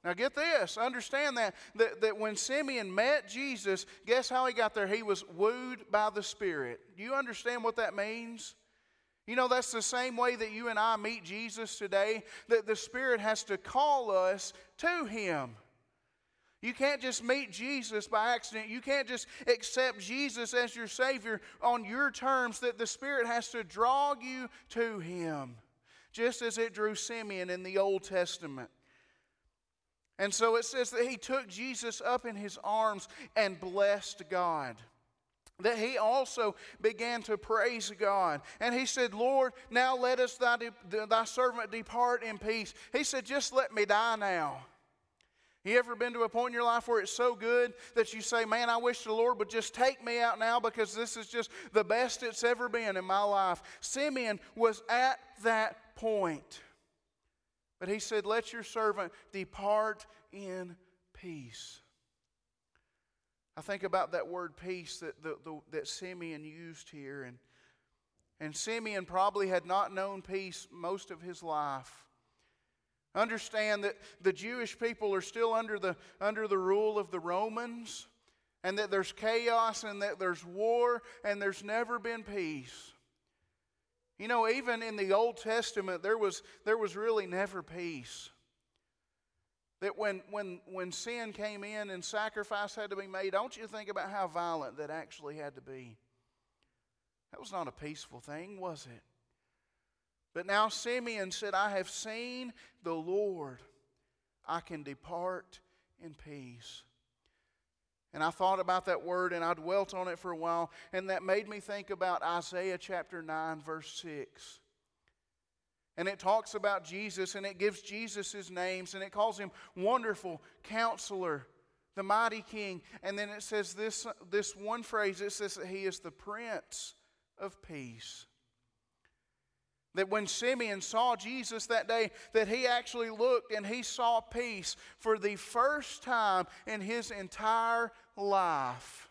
Now, 0.05 0.15
get 0.15 0.35
this. 0.35 0.77
Understand 0.77 1.37
that, 1.37 1.55
that, 1.77 2.01
that 2.01 2.19
when 2.19 2.35
Simeon 2.35 2.93
met 2.93 3.29
Jesus, 3.29 3.87
guess 4.05 4.29
how 4.29 4.47
he 4.47 4.53
got 4.53 4.75
there? 4.75 4.89
He 4.89 5.05
was 5.05 5.25
wooed 5.37 5.91
by 5.93 6.11
the 6.11 6.23
Spirit. 6.23 6.81
Do 6.97 7.05
you 7.05 7.15
understand 7.15 7.63
what 7.63 7.77
that 7.77 7.95
means? 7.95 8.57
You 9.27 9.37
know, 9.37 9.47
that's 9.47 9.71
the 9.71 9.83
same 9.83 10.17
way 10.17 10.35
that 10.35 10.51
you 10.51 10.69
and 10.69 10.79
I 10.79 10.97
meet 10.97 11.23
Jesus 11.23 11.79
today, 11.79 12.25
that 12.49 12.67
the 12.67 12.75
Spirit 12.75 13.21
has 13.21 13.45
to 13.45 13.57
call 13.57 14.11
us 14.11 14.53
to 14.79 15.05
Him. 15.05 15.55
You 16.61 16.75
can't 16.75 17.01
just 17.01 17.23
meet 17.23 17.53
Jesus 17.53 18.09
by 18.09 18.35
accident. 18.35 18.69
You 18.69 18.81
can't 18.81 19.07
just 19.07 19.27
accept 19.47 20.01
Jesus 20.01 20.55
as 20.55 20.75
your 20.75 20.89
Savior 20.89 21.41
on 21.61 21.85
your 21.85 22.11
terms, 22.11 22.59
that 22.61 22.79
the 22.79 22.87
Spirit 22.87 23.27
has 23.27 23.49
to 23.51 23.63
draw 23.63 24.15
you 24.21 24.49
to 24.71 24.99
Him, 24.99 25.57
just 26.13 26.43
as 26.43 26.59
it 26.59 26.75
drew 26.75 26.97
Simeon 26.97 27.51
in 27.51 27.63
the 27.63 27.79
Old 27.79 28.03
Testament. 28.03 28.69
And 30.23 30.33
so 30.33 30.55
it 30.55 30.65
says 30.65 30.91
that 30.91 31.09
he 31.09 31.17
took 31.17 31.49
Jesus 31.49 32.01
up 32.01 32.27
in 32.27 32.37
his 32.37 32.57
arms 32.63 33.09
and 33.35 33.61
blessed 33.61 34.23
God 34.31 34.77
that 35.61 35.79
he 35.79 35.99
also 35.99 36.55
began 36.81 37.23
to 37.23 37.37
praise 37.37 37.93
God. 37.97 38.41
And 38.61 38.75
he 38.75 38.85
said, 38.85 39.15
Lord, 39.15 39.53
now 39.71 39.97
let 39.97 40.19
us 40.19 40.37
thy, 40.37 40.57
thy 41.09 41.25
servant 41.25 41.71
depart 41.71 42.25
in 42.25 42.39
peace. 42.39 42.75
He 42.93 43.05
said, 43.05 43.25
just 43.25 43.53
let 43.53 43.73
me 43.73 43.85
die 43.85 44.17
now. 44.17 44.65
You 45.65 45.79
ever 45.79 45.95
been 45.95 46.13
to 46.15 46.23
a 46.23 46.29
point 46.29 46.49
in 46.49 46.55
your 46.55 46.65
life 46.65 46.89
where 46.89 47.01
it's 47.01 47.13
so 47.13 47.37
good 47.37 47.73
that 47.95 48.13
you 48.13 48.21
say, 48.21 48.45
Man, 48.45 48.69
I 48.69 48.79
wish 48.79 49.05
the 49.05 49.13
Lord 49.13 49.39
would 49.39 49.51
just 49.51 49.75
take 49.75 50.05
me 50.05 50.21
out 50.21 50.41
now 50.41 50.59
because 50.59 50.93
this 50.93 51.17
is 51.17 51.29
just 51.29 51.51
the 51.73 51.85
best 51.85 52.25
it's 52.25 52.43
ever 52.43 52.69
been 52.69 52.97
in 52.97 53.05
my 53.05 53.23
life? 53.23 53.63
Simeon 53.81 54.41
was 54.57 54.83
at 54.89 55.21
that 55.45 55.95
point. 55.95 56.61
But 57.83 57.89
he 57.89 57.99
said, 57.99 58.27
Let 58.27 58.53
your 58.53 58.63
servant 58.63 59.13
depart 59.33 60.07
in 60.31 60.77
peace. 61.15 61.81
I 63.57 63.61
think 63.61 63.83
about 63.83 64.13
that 64.13 64.29
word 64.29 64.57
peace 64.57 65.01
that, 65.01 65.21
the, 65.21 65.37
the, 65.45 65.59
that 65.73 65.89
Simeon 65.89 66.45
used 66.45 66.91
here. 66.91 67.25
And, 67.25 67.39
and 68.39 68.55
Simeon 68.55 69.05
probably 69.05 69.49
had 69.49 69.67
not 69.67 69.93
known 69.93 70.23
peace 70.23 70.69
most 70.71 71.11
of 71.11 71.23
his 71.23 71.43
life. 71.43 72.07
Understand 73.17 73.83
that 73.83 73.97
the 74.21 74.33
Jewish 74.33 74.79
people 74.79 75.13
are 75.13 75.21
still 75.21 75.53
under 75.53 75.77
the, 75.77 75.97
under 76.21 76.47
the 76.47 76.59
rule 76.59 77.01
of 77.01 77.11
the 77.11 77.19
Romans, 77.19 78.07
and 78.63 78.79
that 78.79 78.93
there's 78.93 79.11
chaos, 79.11 79.83
and 79.83 80.03
that 80.03 80.21
there's 80.21 80.45
war, 80.45 81.03
and 81.25 81.43
there's 81.43 81.65
never 81.65 81.99
been 81.99 82.23
peace. 82.23 82.93
You 84.23 84.29
know, 84.29 84.49
even 84.49 84.85
in 84.85 84.95
the 84.95 85.15
Old 85.15 85.39
Testament, 85.39 86.05
there 86.05 86.17
was, 86.17 86.45
there 86.65 86.79
was 86.79 86.97
really 86.97 87.27
never 87.27 87.61
peace. 87.61 88.31
That 89.81 89.99
when, 89.99 90.23
when, 90.31 90.61
when 90.65 90.93
sin 90.93 91.33
came 91.33 91.65
in 91.65 91.91
and 91.91 92.05
sacrifice 92.05 92.77
had 92.77 92.91
to 92.91 92.97
be 92.97 93.09
made, 93.09 93.33
don't 93.33 93.57
you 93.57 93.67
think 93.67 93.89
about 93.89 94.13
how 94.13 94.29
violent 94.29 94.77
that 94.77 94.91
actually 94.91 95.39
had 95.39 95.57
to 95.57 95.61
be? 95.61 95.97
That 97.33 97.41
was 97.41 97.51
not 97.51 97.67
a 97.67 97.73
peaceful 97.73 98.21
thing, 98.21 98.61
was 98.61 98.87
it? 98.95 99.03
But 100.35 100.47
now 100.47 100.69
Simeon 100.69 101.33
said, 101.33 101.53
I 101.53 101.71
have 101.71 101.91
seen 101.91 102.53
the 102.85 102.95
Lord. 102.95 103.59
I 104.47 104.61
can 104.61 104.85
depart 104.85 105.59
in 106.01 106.15
peace. 106.15 106.85
And 108.15 108.23
I 108.23 108.31
thought 108.31 108.61
about 108.61 108.85
that 108.87 109.05
word 109.05 109.33
and 109.33 109.45
I 109.45 109.55
dwelt 109.55 109.95
on 109.95 110.09
it 110.09 110.19
for 110.19 110.31
a 110.31 110.37
while, 110.37 110.71
and 110.93 111.09
that 111.11 111.23
made 111.23 111.49
me 111.49 111.61
think 111.61 111.91
about 111.91 112.23
Isaiah 112.23 112.79
chapter 112.79 113.23
9, 113.23 113.63
verse 113.63 114.03
6. 114.03 114.61
And 115.97 116.09
it 116.09 116.19
talks 116.19 116.55
about 116.55 116.85
Jesus 116.85 117.35
and 117.35 117.45
it 117.45 117.59
gives 117.59 117.83
Jesus 117.83 118.33
his 118.33 118.51
names 118.51 118.95
and 118.95 119.03
it 119.03 119.13
calls 119.13 119.39
him 119.39 119.51
Wonderful 119.77 120.43
Counselor, 120.63 121.47
the 121.97 122.03
Mighty 122.03 122.43
King. 122.43 122.81
And 123.03 123.19
then 123.19 123.29
it 123.29 123.43
says 123.43 123.75
this, 123.75 124.07
this 124.31 124.57
one 124.57 124.83
phrase 124.83 125.21
it 125.21 125.33
says 125.33 125.55
that 125.55 125.67
he 125.67 125.85
is 125.85 125.99
the 125.99 126.11
Prince 126.11 126.95
of 127.39 127.61
Peace. 127.63 128.27
That 129.95 130.09
when 130.09 130.27
Simeon 130.27 130.81
saw 130.81 131.17
Jesus 131.17 131.67
that 131.67 131.87
day, 131.87 132.11
that 132.33 132.49
he 132.49 132.67
actually 132.67 133.11
looked 133.11 133.53
and 133.53 133.67
he 133.67 133.83
saw 133.83 134.21
peace 134.21 134.77
for 134.99 135.19
the 135.19 135.37
first 135.37 136.03
time 136.03 136.47
in 136.67 136.81
his 136.81 137.11
entire 137.11 137.93
life. 138.17 139.11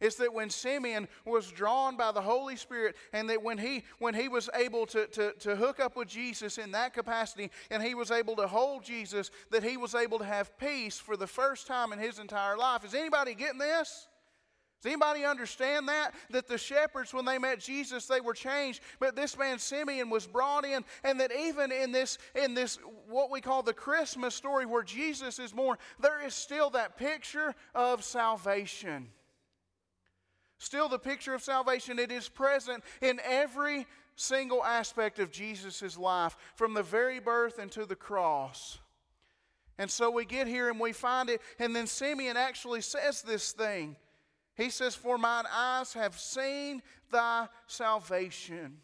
It's 0.00 0.16
that 0.16 0.32
when 0.32 0.48
Simeon 0.48 1.08
was 1.24 1.50
drawn 1.50 1.96
by 1.96 2.12
the 2.12 2.20
Holy 2.20 2.54
Spirit, 2.54 2.96
and 3.12 3.28
that 3.30 3.42
when 3.42 3.58
he 3.58 3.84
when 3.98 4.14
he 4.14 4.28
was 4.28 4.48
able 4.54 4.86
to, 4.86 5.06
to, 5.08 5.32
to 5.40 5.56
hook 5.56 5.80
up 5.80 5.96
with 5.96 6.08
Jesus 6.08 6.58
in 6.58 6.70
that 6.72 6.94
capacity, 6.94 7.50
and 7.70 7.82
he 7.82 7.94
was 7.94 8.10
able 8.10 8.36
to 8.36 8.46
hold 8.46 8.84
Jesus, 8.84 9.30
that 9.50 9.64
he 9.64 9.76
was 9.76 9.94
able 9.94 10.18
to 10.18 10.24
have 10.24 10.56
peace 10.58 10.98
for 10.98 11.16
the 11.16 11.26
first 11.26 11.66
time 11.66 11.92
in 11.92 11.98
his 11.98 12.18
entire 12.18 12.56
life. 12.56 12.84
Is 12.84 12.94
anybody 12.94 13.34
getting 13.34 13.58
this? 13.58 14.07
Does 14.80 14.92
anybody 14.92 15.24
understand 15.24 15.88
that? 15.88 16.14
That 16.30 16.46
the 16.46 16.56
shepherds, 16.56 17.12
when 17.12 17.24
they 17.24 17.38
met 17.38 17.58
Jesus, 17.58 18.06
they 18.06 18.20
were 18.20 18.34
changed. 18.34 18.80
But 19.00 19.16
this 19.16 19.36
man 19.36 19.58
Simeon 19.58 20.08
was 20.08 20.26
brought 20.26 20.64
in, 20.64 20.84
and 21.02 21.20
that 21.20 21.32
even 21.32 21.72
in 21.72 21.90
this, 21.90 22.18
in 22.36 22.54
this 22.54 22.78
what 23.08 23.30
we 23.30 23.40
call 23.40 23.62
the 23.62 23.72
Christmas 23.72 24.36
story 24.36 24.66
where 24.66 24.84
Jesus 24.84 25.40
is 25.40 25.52
born, 25.52 25.78
there 25.98 26.24
is 26.24 26.32
still 26.32 26.70
that 26.70 26.96
picture 26.96 27.56
of 27.74 28.04
salvation. 28.04 29.08
Still 30.58 30.88
the 30.88 30.98
picture 30.98 31.34
of 31.34 31.42
salvation. 31.42 31.98
It 31.98 32.12
is 32.12 32.28
present 32.28 32.84
in 33.00 33.20
every 33.24 33.84
single 34.14 34.64
aspect 34.64 35.18
of 35.18 35.32
Jesus' 35.32 35.96
life, 35.98 36.36
from 36.54 36.74
the 36.74 36.82
very 36.84 37.18
birth 37.18 37.58
into 37.58 37.84
the 37.84 37.96
cross. 37.96 38.78
And 39.76 39.90
so 39.90 40.10
we 40.10 40.24
get 40.24 40.46
here 40.46 40.68
and 40.68 40.78
we 40.78 40.92
find 40.92 41.30
it, 41.30 41.40
and 41.58 41.74
then 41.74 41.86
Simeon 41.86 42.36
actually 42.36 42.80
says 42.80 43.22
this 43.22 43.52
thing. 43.52 43.96
He 44.58 44.68
says, 44.68 44.94
For 44.94 45.16
mine 45.16 45.44
eyes 45.50 45.94
have 45.94 46.18
seen 46.18 46.82
thy 47.10 47.46
salvation. 47.66 48.78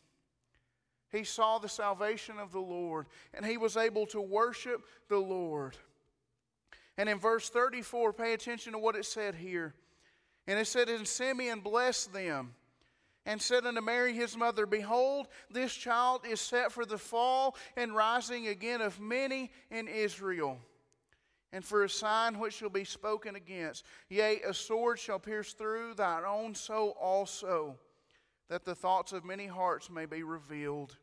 He 1.10 1.24
saw 1.24 1.58
the 1.58 1.68
salvation 1.68 2.38
of 2.38 2.52
the 2.52 2.60
Lord, 2.60 3.06
and 3.34 3.44
he 3.44 3.56
was 3.56 3.76
able 3.76 4.06
to 4.06 4.20
worship 4.20 4.84
the 5.08 5.18
Lord. 5.18 5.76
And 6.96 7.08
in 7.08 7.18
verse 7.18 7.50
34, 7.50 8.12
pay 8.12 8.32
attention 8.32 8.72
to 8.72 8.78
what 8.78 8.96
it 8.96 9.04
said 9.04 9.34
here. 9.34 9.74
And 10.46 10.58
it 10.58 10.66
said, 10.66 10.88
And 10.88 11.06
Simeon 11.06 11.60
blessed 11.60 12.12
them 12.12 12.54
and 13.26 13.40
said 13.42 13.66
unto 13.66 13.80
Mary 13.80 14.14
his 14.14 14.36
mother, 14.36 14.66
Behold, 14.66 15.28
this 15.50 15.74
child 15.74 16.22
is 16.28 16.40
set 16.40 16.70
for 16.70 16.84
the 16.84 16.98
fall 16.98 17.56
and 17.76 17.96
rising 17.96 18.46
again 18.46 18.80
of 18.80 19.00
many 19.00 19.50
in 19.70 19.88
Israel, 19.88 20.58
and 21.54 21.64
for 21.64 21.84
a 21.84 21.88
sign 21.88 22.40
which 22.40 22.54
shall 22.54 22.68
be 22.68 22.82
spoken 22.82 23.36
against. 23.36 23.84
Yea, 24.08 24.40
a 24.40 24.52
sword 24.52 24.98
shall 24.98 25.20
pierce 25.20 25.52
through 25.52 25.94
thine 25.94 26.24
own 26.26 26.52
soul 26.52 26.96
also, 27.00 27.76
that 28.48 28.64
the 28.64 28.74
thoughts 28.74 29.12
of 29.12 29.24
many 29.24 29.46
hearts 29.46 29.88
may 29.88 30.04
be 30.04 30.24
revealed. 30.24 30.96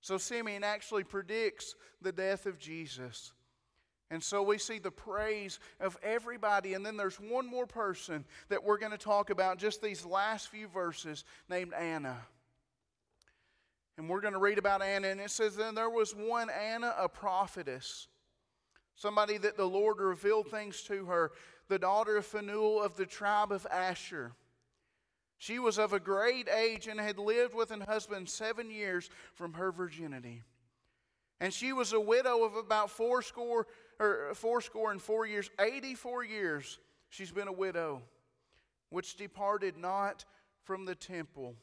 So 0.00 0.16
Simeon 0.16 0.62
actually 0.62 1.02
predicts 1.02 1.74
the 2.00 2.12
death 2.12 2.46
of 2.46 2.56
Jesus. 2.56 3.32
And 4.12 4.22
so 4.22 4.44
we 4.44 4.58
see 4.58 4.78
the 4.78 4.92
praise 4.92 5.58
of 5.80 5.98
everybody. 6.04 6.74
And 6.74 6.86
then 6.86 6.96
there's 6.96 7.18
one 7.18 7.50
more 7.50 7.66
person 7.66 8.24
that 8.48 8.62
we're 8.62 8.78
going 8.78 8.92
to 8.92 8.98
talk 8.98 9.30
about 9.30 9.58
just 9.58 9.82
these 9.82 10.06
last 10.06 10.48
few 10.48 10.68
verses 10.68 11.24
named 11.48 11.72
Anna. 11.74 12.16
And 13.98 14.08
we're 14.08 14.20
going 14.20 14.34
to 14.34 14.40
read 14.40 14.58
about 14.58 14.82
Anna. 14.82 15.08
And 15.08 15.20
it 15.20 15.32
says, 15.32 15.56
Then 15.56 15.74
there 15.74 15.90
was 15.90 16.14
one 16.14 16.48
Anna, 16.48 16.94
a 16.96 17.08
prophetess, 17.08 18.06
somebody 18.94 19.38
that 19.38 19.56
the 19.56 19.68
Lord 19.68 19.98
revealed 19.98 20.50
things 20.50 20.82
to 20.82 21.06
her, 21.06 21.32
the 21.68 21.78
daughter 21.78 22.16
of 22.16 22.26
Phanuel 22.26 22.82
of 22.82 22.96
the 22.96 23.06
tribe 23.06 23.52
of 23.52 23.66
Asher. 23.70 24.32
She 25.38 25.58
was 25.58 25.78
of 25.78 25.92
a 25.92 25.98
great 25.98 26.48
age 26.48 26.86
and 26.86 27.00
had 27.00 27.18
lived 27.18 27.54
with 27.54 27.72
an 27.72 27.80
husband 27.80 28.28
seven 28.28 28.70
years 28.70 29.10
from 29.34 29.54
her 29.54 29.72
virginity. 29.72 30.44
And 31.40 31.52
she 31.52 31.72
was 31.72 31.92
a 31.92 32.00
widow 32.00 32.44
of 32.44 32.54
about 32.54 32.90
fourscore 32.90 33.66
or 33.98 34.34
fourscore 34.34 34.92
and 34.92 35.02
four 35.02 35.26
years, 35.26 35.50
84 35.58 36.24
years, 36.24 36.78
she's 37.08 37.32
been 37.32 37.48
a 37.48 37.52
widow, 37.52 38.02
which 38.90 39.16
departed 39.16 39.76
not 39.76 40.24
from 40.62 40.84
the 40.84 40.94
temple, 40.94 41.54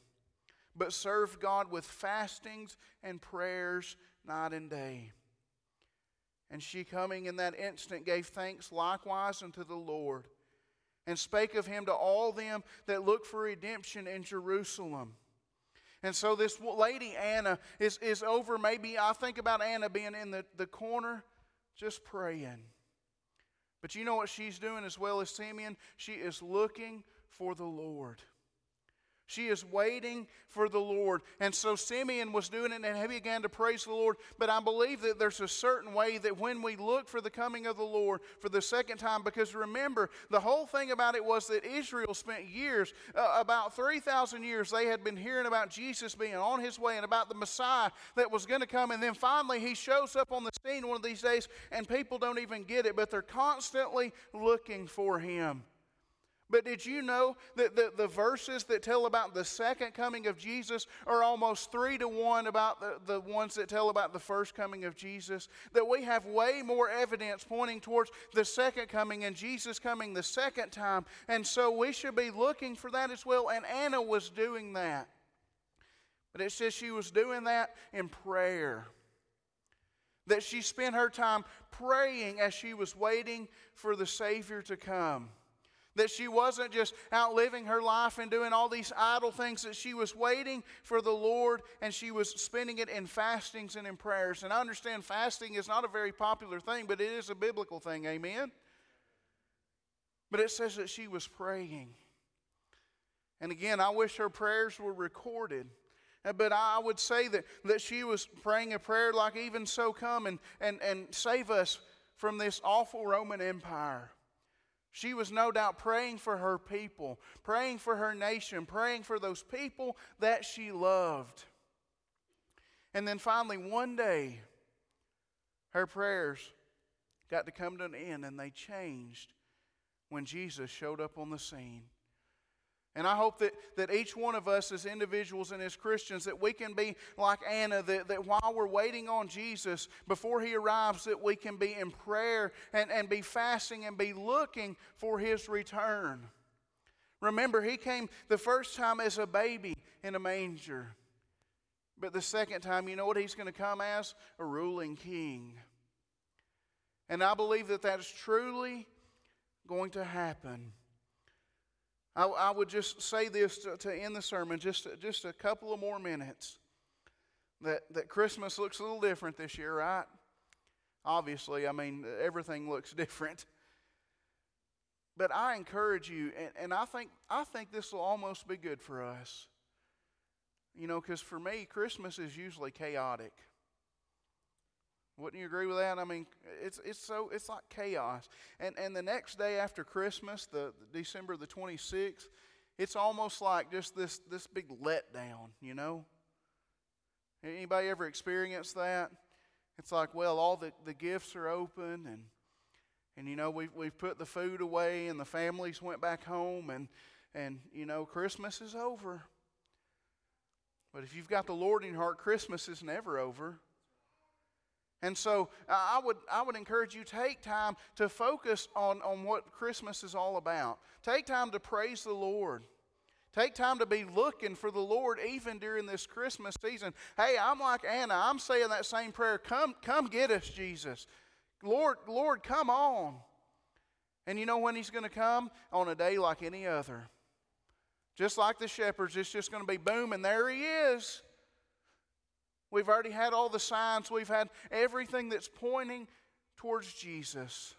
but 0.76 0.94
served 0.94 1.40
God 1.40 1.72
with 1.72 1.86
fastings 1.86 2.78
and 3.04 3.22
prayers 3.22 3.96
night 4.26 4.54
and 4.54 4.70
day. 4.70 5.12
And 6.52 6.64
she, 6.64 6.84
coming 6.84 7.26
in 7.26 7.36
that 7.36 7.58
instant, 7.60 8.06
gave 8.06 8.28
thanks 8.28 8.72
likewise 8.72 9.44
unto 9.44 9.64
the 9.64 9.76
Lord, 9.76 10.26
and 11.06 11.18
spake 11.18 11.56
of 11.56 11.68
him 11.68 11.86
to 11.86 11.94
all 11.94 12.32
them 12.32 12.64
that 12.88 13.06
look 13.06 13.26
for 13.26 13.42
redemption 13.42 14.08
in 14.08 14.24
Jerusalem. 14.24 15.14
And 16.02 16.16
so 16.16 16.36
this 16.36 16.60
lady 16.60 17.16
Anna 17.16 17.60
is, 17.80 17.98
is 17.98 18.24
over, 18.24 18.58
maybe 18.58 18.98
I 18.98 19.14
think 19.14 19.38
about 19.38 19.62
Anna 19.62 19.90
being 19.90 20.16
in 20.20 20.32
the, 20.32 20.46
the 20.58 20.66
corner 20.66 21.24
just 21.76 22.04
praying. 22.04 22.64
But 23.82 23.96
you 23.96 24.04
know 24.04 24.16
what 24.16 24.30
she's 24.30 24.60
doing 24.60 24.84
as 24.84 24.98
well 24.98 25.22
as 25.22 25.30
Simeon? 25.30 25.78
She 25.98 26.14
is 26.14 26.42
looking 26.42 27.04
for 27.30 27.56
the 27.56 27.66
Lord. 27.66 28.22
She 29.30 29.50
is 29.50 29.64
waiting 29.64 30.26
for 30.48 30.68
the 30.68 30.80
Lord. 30.80 31.22
And 31.40 31.54
so 31.54 31.76
Simeon 31.76 32.32
was 32.32 32.50
doing 32.50 32.72
it 32.72 32.84
and 32.84 32.98
he 32.98 33.06
began 33.06 33.44
to 33.44 33.50
praise 33.50 33.84
the 33.84 33.92
Lord. 33.92 34.18
But 34.40 34.50
I 34.50 34.60
believe 34.60 35.02
that 35.02 35.20
there's 35.20 35.40
a 35.40 35.48
certain 35.48 35.94
way 35.94 36.18
that 36.18 36.40
when 36.40 36.64
we 36.64 36.76
look 36.76 37.08
for 37.08 37.22
the 37.22 37.30
coming 37.30 37.68
of 37.68 37.78
the 37.78 37.84
Lord 37.84 38.22
for 38.40 38.50
the 38.50 38.60
second 38.60 38.98
time, 38.98 39.22
because 39.24 39.54
remember, 39.54 40.10
the 40.32 40.40
whole 40.40 40.66
thing 40.66 40.90
about 40.90 41.14
it 41.14 41.24
was 41.24 41.46
that 41.46 41.64
Israel 41.64 42.16
spent 42.16 42.48
years, 42.48 42.92
uh, 43.14 43.38
about 43.40 43.76
3,000 43.76 44.44
years, 44.44 44.72
they 44.72 44.88
had 44.88 45.04
been 45.04 45.16
hearing 45.16 45.46
about 45.46 45.70
Jesus 45.70 46.16
being 46.16 46.36
on 46.36 46.60
his 46.60 46.80
way 46.80 46.96
and 46.96 47.06
about 47.06 47.30
the 47.30 47.36
Messiah 47.36 47.92
that 48.16 48.32
was 48.32 48.48
going 48.48 48.62
to 48.62 48.68
come. 48.68 48.90
And 48.90 49.02
then 49.02 49.14
finally 49.14 49.60
he 49.60 49.76
shows 49.76 50.16
up 50.16 50.32
on 50.32 50.44
the 50.44 50.52
scene 50.66 50.88
one 50.88 50.98
of 50.98 51.04
these 51.04 51.22
days 51.22 51.48
and 51.72 51.88
people 51.88 52.18
don't 52.18 52.40
even 52.40 52.64
get 52.64 52.88
it, 52.88 52.96
but 52.96 53.12
they're 53.12 53.22
constantly 53.22 54.12
looking 54.34 54.88
for 54.88 55.20
him. 55.20 55.62
But 56.52 56.66
did 56.66 56.84
you 56.84 57.04
know 57.04 57.38
that 57.58 57.76
the, 57.76 57.92
the 57.96 58.08
verses 58.08 58.64
that 58.66 58.82
tell 58.82 59.06
about 59.06 59.36
the 59.36 59.46
second 59.46 59.94
coming 59.94 60.26
of 60.26 60.36
Jesus 60.38 60.88
are 61.06 61.22
almost 61.22 61.72
three 61.72 61.98
to 62.00 62.08
one 62.08 62.48
about 62.48 62.80
the, 62.80 62.98
the 63.06 63.20
ones 63.20 63.54
that 63.56 63.70
tell 63.70 63.90
about 63.90 64.14
the 64.14 64.20
first 64.20 64.56
coming 64.56 64.86
of 64.86 64.96
Jesus? 64.96 65.48
That 65.74 65.88
we 65.88 66.04
have 66.04 66.26
way 66.26 66.64
more 66.66 66.90
evidence 66.90 67.44
pointing 67.44 67.82
towards 67.82 68.10
the 68.34 68.44
second 68.44 68.90
coming 68.90 69.26
and 69.26 69.36
Jesus 69.36 69.78
coming 69.78 70.14
the 70.14 70.24
second 70.24 70.72
time. 70.72 71.06
And 71.28 71.46
so 71.46 71.72
we 71.72 71.94
should 71.94 72.16
be 72.16 72.32
looking 72.32 72.76
for 72.76 72.90
that 72.92 73.12
as 73.12 73.26
well. 73.28 73.50
And 73.50 73.64
Anna 73.66 74.02
was 74.02 74.32
doing 74.32 74.74
that. 74.74 75.08
But 76.34 76.42
it 76.42 76.52
says 76.52 76.74
she 76.74 76.90
was 76.90 77.12
doing 77.12 77.44
that 77.44 77.76
in 77.94 78.10
prayer. 78.10 78.88
That 80.26 80.42
she 80.42 80.62
spent 80.62 80.96
her 80.96 81.10
time 81.10 81.46
praying 81.70 82.40
as 82.40 82.56
she 82.56 82.74
was 82.74 82.96
waiting 82.96 83.48
for 83.74 83.96
the 83.96 84.08
Savior 84.08 84.64
to 84.64 84.78
come. 84.78 85.30
That 86.00 86.10
she 86.10 86.30
wasn't 86.30 86.72
just 86.72 86.94
out 87.12 87.34
living 87.34 87.66
her 87.66 87.82
life 87.82 88.20
and 88.20 88.32
doing 88.32 88.54
all 88.54 88.70
these 88.70 88.94
idle 88.96 89.32
things, 89.32 89.64
that 89.64 89.76
she 89.76 89.94
was 89.94 90.16
waiting 90.16 90.64
for 90.82 91.02
the 91.02 91.12
Lord 91.12 91.62
and 91.82 91.94
she 91.94 92.12
was 92.12 92.30
spending 92.30 92.78
it 92.78 92.88
in 92.88 93.06
fastings 93.06 93.76
and 93.76 93.86
in 93.86 93.98
prayers. 93.98 94.44
And 94.44 94.54
I 94.54 94.62
understand 94.62 95.04
fasting 95.04 95.56
is 95.56 95.68
not 95.68 95.84
a 95.84 95.90
very 95.90 96.14
popular 96.14 96.62
thing, 96.62 96.86
but 96.88 97.02
it 97.02 97.12
is 97.12 97.30
a 97.30 97.36
biblical 97.36 97.82
thing. 97.82 98.06
Amen? 98.06 98.50
But 100.32 100.40
it 100.40 100.52
says 100.52 100.78
that 100.78 100.90
she 100.90 101.10
was 101.10 101.28
praying. 101.28 101.90
And 103.42 103.52
again, 103.52 103.82
I 103.82 103.90
wish 103.90 104.16
her 104.16 104.30
prayers 104.30 104.80
were 104.80 104.94
recorded. 104.94 105.68
Uh, 106.24 106.32
but 106.32 106.54
I 106.54 106.80
would 106.80 107.00
say 107.00 107.28
that, 107.28 107.44
that 107.66 107.82
she 107.82 108.06
was 108.06 108.26
praying 108.42 108.72
a 108.72 108.80
prayer 108.80 109.12
like, 109.12 109.36
even 109.36 109.66
so, 109.66 109.92
come 109.92 110.28
and, 110.28 110.40
and, 110.62 110.82
and 110.82 111.08
save 111.12 111.52
us 111.52 111.80
from 112.16 112.38
this 112.38 112.62
awful 112.64 113.06
Roman 113.06 113.42
Empire. 113.42 114.12
She 114.92 115.14
was 115.14 115.32
no 115.32 115.52
doubt 115.52 115.78
praying 115.78 116.18
for 116.18 116.38
her 116.38 116.58
people, 116.58 117.20
praying 117.44 117.78
for 117.78 117.96
her 117.96 118.16
nation, 118.16 118.66
praying 118.66 119.04
for 119.04 119.20
those 119.20 119.44
people 119.44 119.98
that 120.20 120.44
she 120.44 120.72
loved. 120.72 121.44
And 122.94 123.08
then 123.08 123.20
finally, 123.20 123.58
one 123.58 123.96
day, 123.96 124.42
her 125.72 125.86
prayers 125.86 126.40
got 127.30 127.46
to 127.46 127.52
come 127.52 127.78
to 127.78 127.86
an 127.86 127.96
end 127.96 128.26
and 128.26 128.40
they 128.40 128.50
changed 128.50 129.34
when 130.10 130.26
Jesus 130.26 130.72
showed 130.72 131.00
up 131.00 131.18
on 131.18 131.30
the 131.30 131.38
scene. 131.38 131.84
And 133.00 133.08
I 133.08 133.16
hope 133.16 133.40
that, 133.40 133.54
that 133.78 133.94
each 133.94 134.18
one 134.18 134.36
of 134.36 134.50
us 134.50 134.74
as 134.74 134.86
individuals 134.86 135.54
and 135.54 135.64
as 135.64 135.78
Christians, 135.78 136.26
that 136.26 136.42
we 136.42 136.52
can 136.52 136.74
be 136.74 136.98
like 137.18 137.40
Anna, 137.50 137.82
that, 137.82 138.10
that 138.10 138.26
while 138.26 138.54
we're 138.54 138.68
waiting 138.68 139.08
on 139.08 139.30
Jesus, 139.30 139.88
before 140.06 140.42
he 140.42 140.54
arrives, 140.54 141.06
that 141.06 141.24
we 141.24 141.38
can 141.38 141.56
be 141.56 141.78
in 141.80 141.92
prayer 141.92 142.52
and, 142.74 142.92
and 142.92 143.08
be 143.08 143.22
fasting 143.22 143.86
and 143.86 143.98
be 143.98 144.12
looking 144.12 144.76
for 144.98 145.18
his 145.18 145.48
return. 145.48 146.28
Remember, 147.22 147.62
he 147.62 147.78
came 147.78 148.10
the 148.28 148.38
first 148.38 148.76
time 148.76 149.00
as 149.00 149.18
a 149.18 149.26
baby 149.26 149.78
in 150.04 150.16
a 150.16 150.20
manger. 150.20 150.90
But 152.02 152.12
the 152.12 152.22
second 152.22 152.60
time, 152.60 152.90
you 152.90 152.98
know 152.98 153.06
what 153.06 153.16
he's 153.16 153.34
going 153.34 153.48
to 153.48 153.54
come 153.54 153.80
as? 153.80 154.14
A 154.40 154.44
ruling 154.44 154.98
king. 154.98 155.54
And 157.08 157.24
I 157.24 157.34
believe 157.34 157.70
that 157.70 157.82
that's 157.82 158.12
truly 158.12 158.88
going 159.70 159.92
to 159.92 160.04
happen. 160.04 160.74
I, 162.16 162.26
I 162.26 162.52
would 162.52 162.70
just 162.70 163.02
say 163.02 163.28
this 163.30 163.60
to, 163.60 163.78
to 163.78 163.96
end 163.96 164.16
the 164.16 164.22
sermon, 164.22 164.60
just, 164.60 164.88
just 165.00 165.26
a 165.26 165.34
couple 165.34 165.74
of 165.74 165.80
more 165.80 166.00
minutes. 166.00 166.58
That, 167.62 167.82
that 167.92 168.08
Christmas 168.08 168.58
looks 168.58 168.80
a 168.80 168.84
little 168.84 169.02
different 169.02 169.36
this 169.38 169.58
year, 169.58 169.76
right? 169.76 170.06
Obviously, 171.04 171.68
I 171.68 171.72
mean, 171.72 172.06
everything 172.22 172.70
looks 172.70 172.94
different. 172.98 173.46
But 175.18 175.36
I 175.36 175.58
encourage 175.58 176.10
you, 176.10 176.32
and, 176.38 176.50
and 176.56 176.74
I 176.74 176.86
think 176.86 177.10
I 177.30 177.44
think 177.44 177.74
this 177.74 177.92
will 177.92 178.00
almost 178.00 178.48
be 178.48 178.56
good 178.56 178.82
for 178.82 179.04
us. 179.04 179.48
You 180.74 180.88
know, 180.88 181.02
because 181.02 181.20
for 181.20 181.38
me, 181.38 181.68
Christmas 181.70 182.20
is 182.20 182.38
usually 182.38 182.72
chaotic. 182.72 183.34
Wouldn't 185.20 185.40
you 185.40 185.48
agree 185.48 185.68
with 185.68 185.78
that? 185.78 186.00
I 186.00 186.06
mean, 186.06 186.26
it's 186.64 186.80
it's 186.86 186.98
so 186.98 187.30
it's 187.34 187.50
like 187.50 187.64
chaos. 187.70 188.30
And 188.60 188.78
and 188.80 188.96
the 188.96 189.02
next 189.02 189.38
day 189.38 189.60
after 189.60 189.84
Christmas, 189.84 190.46
the, 190.46 190.74
the 190.80 191.00
December 191.00 191.36
the 191.36 191.46
26th, 191.46 192.30
it's 192.78 192.96
almost 192.96 193.42
like 193.42 193.70
just 193.70 193.98
this 193.98 194.22
this 194.32 194.48
big 194.48 194.68
letdown, 194.82 195.50
you 195.62 195.74
know? 195.74 196.06
Anybody 197.44 197.90
ever 197.90 198.06
experienced 198.06 198.76
that? 198.76 199.12
It's 199.78 199.92
like, 199.92 200.16
well, 200.16 200.40
all 200.40 200.56
the, 200.56 200.72
the 200.86 200.94
gifts 200.94 201.36
are 201.36 201.50
open 201.50 202.08
and 202.08 202.24
and 203.18 203.28
you 203.28 203.36
know, 203.36 203.50
we've 203.50 203.74
we've 203.76 203.98
put 203.98 204.18
the 204.18 204.26
food 204.26 204.62
away 204.62 205.08
and 205.08 205.20
the 205.20 205.26
families 205.26 205.82
went 205.82 206.00
back 206.00 206.24
home 206.24 206.70
and 206.70 206.88
and 207.36 207.60
you 207.74 207.86
know, 207.86 208.06
Christmas 208.06 208.62
is 208.62 208.74
over. 208.74 209.24
But 210.94 211.04
if 211.04 211.14
you've 211.14 211.30
got 211.30 211.46
the 211.46 211.54
Lord 211.54 211.84
in 211.84 211.92
your 211.92 212.00
heart, 212.00 212.18
Christmas 212.18 212.70
is 212.70 212.82
never 212.82 213.20
over. 213.20 213.60
And 215.02 215.18
so 215.18 215.50
I 215.70 216.02
would, 216.04 216.18
I 216.32 216.42
would 216.42 216.56
encourage 216.56 216.94
you 216.94 217.04
take 217.04 217.42
time 217.42 217.78
to 217.96 218.10
focus 218.10 218.68
on, 218.76 219.02
on 219.02 219.24
what 219.24 219.52
Christmas 219.52 220.04
is 220.04 220.14
all 220.14 220.38
about. 220.38 220.80
Take 221.04 221.26
time 221.26 221.52
to 221.52 221.60
praise 221.60 222.04
the 222.04 222.14
Lord. 222.14 222.64
Take 223.34 223.54
time 223.54 223.80
to 223.80 223.86
be 223.86 224.04
looking 224.04 224.56
for 224.56 224.72
the 224.72 224.80
Lord 224.80 225.20
even 225.26 225.60
during 225.60 225.86
this 225.86 226.06
Christmas 226.06 226.56
season. 226.62 226.94
Hey, 227.16 227.38
I'm 227.40 227.60
like 227.60 227.82
Anna. 227.90 228.16
I'm 228.16 228.40
saying 228.40 228.70
that 228.70 228.86
same 228.86 229.12
prayer. 229.12 229.38
Come, 229.38 229.76
come 229.84 230.08
get 230.08 230.32
us, 230.32 230.50
Jesus. 230.50 231.08
Lord, 231.64 231.98
Lord, 232.08 232.44
come 232.44 232.70
on. 232.70 233.16
And 234.26 234.40
you 234.40 234.46
know 234.46 234.58
when 234.58 234.76
he's 234.76 234.90
going 234.90 235.04
to 235.04 235.10
come? 235.10 235.50
On 235.72 235.88
a 235.88 235.96
day 235.96 236.18
like 236.18 236.44
any 236.44 236.68
other. 236.68 237.10
Just 238.18 238.38
like 238.38 238.60
the 238.60 238.68
shepherds, 238.68 239.16
it's 239.16 239.32
just 239.32 239.50
going 239.50 239.64
to 239.64 239.68
be 239.68 239.78
boom, 239.78 240.12
and 240.12 240.26
there 240.26 240.50
he 240.50 240.64
is. 240.64 241.22
We've 242.72 242.90
already 242.90 243.12
had 243.12 243.34
all 243.34 243.50
the 243.50 243.60
signs, 243.60 244.12
we've 244.12 244.28
had 244.28 244.50
everything 244.72 245.30
that's 245.30 245.48
pointing 245.48 246.08
towards 246.58 246.94
Jesus. 246.94 247.76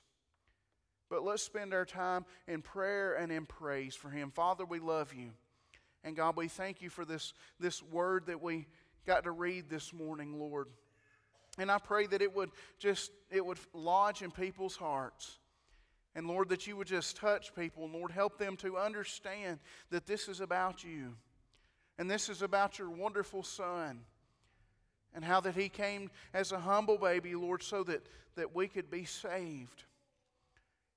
But 1.08 1.24
let's 1.24 1.42
spend 1.42 1.74
our 1.74 1.84
time 1.84 2.24
in 2.46 2.62
prayer 2.62 3.14
and 3.14 3.32
in 3.32 3.44
praise 3.44 3.96
for 3.96 4.10
him. 4.10 4.30
Father, 4.30 4.64
we 4.64 4.78
love 4.78 5.12
you. 5.12 5.30
And 6.04 6.16
God, 6.16 6.36
we 6.36 6.48
thank 6.48 6.80
you 6.80 6.88
for 6.88 7.04
this, 7.04 7.34
this 7.58 7.82
word 7.82 8.26
that 8.26 8.40
we 8.40 8.66
got 9.06 9.24
to 9.24 9.32
read 9.32 9.68
this 9.68 9.92
morning, 9.92 10.38
Lord. 10.38 10.68
And 11.58 11.70
I 11.70 11.78
pray 11.78 12.06
that 12.06 12.22
it 12.22 12.34
would 12.34 12.50
just 12.78 13.10
it 13.30 13.44
would 13.44 13.58
lodge 13.74 14.22
in 14.22 14.30
people's 14.30 14.76
hearts. 14.76 15.38
And 16.14 16.26
Lord, 16.26 16.48
that 16.48 16.66
you 16.66 16.76
would 16.76 16.88
just 16.88 17.16
touch 17.16 17.54
people. 17.54 17.88
Lord, 17.88 18.10
help 18.10 18.38
them 18.38 18.56
to 18.58 18.78
understand 18.78 19.60
that 19.90 20.06
this 20.06 20.28
is 20.28 20.40
about 20.40 20.82
you. 20.82 21.14
And 21.98 22.10
this 22.10 22.28
is 22.28 22.42
about 22.42 22.78
your 22.78 22.90
wonderful 22.90 23.42
Son. 23.42 24.00
And 25.14 25.24
how 25.24 25.40
that 25.40 25.56
He 25.56 25.68
came 25.68 26.10
as 26.32 26.52
a 26.52 26.58
humble 26.58 26.98
baby, 26.98 27.34
Lord, 27.34 27.62
so 27.62 27.82
that, 27.84 28.06
that 28.36 28.54
we 28.54 28.68
could 28.68 28.90
be 28.90 29.04
saved. 29.04 29.84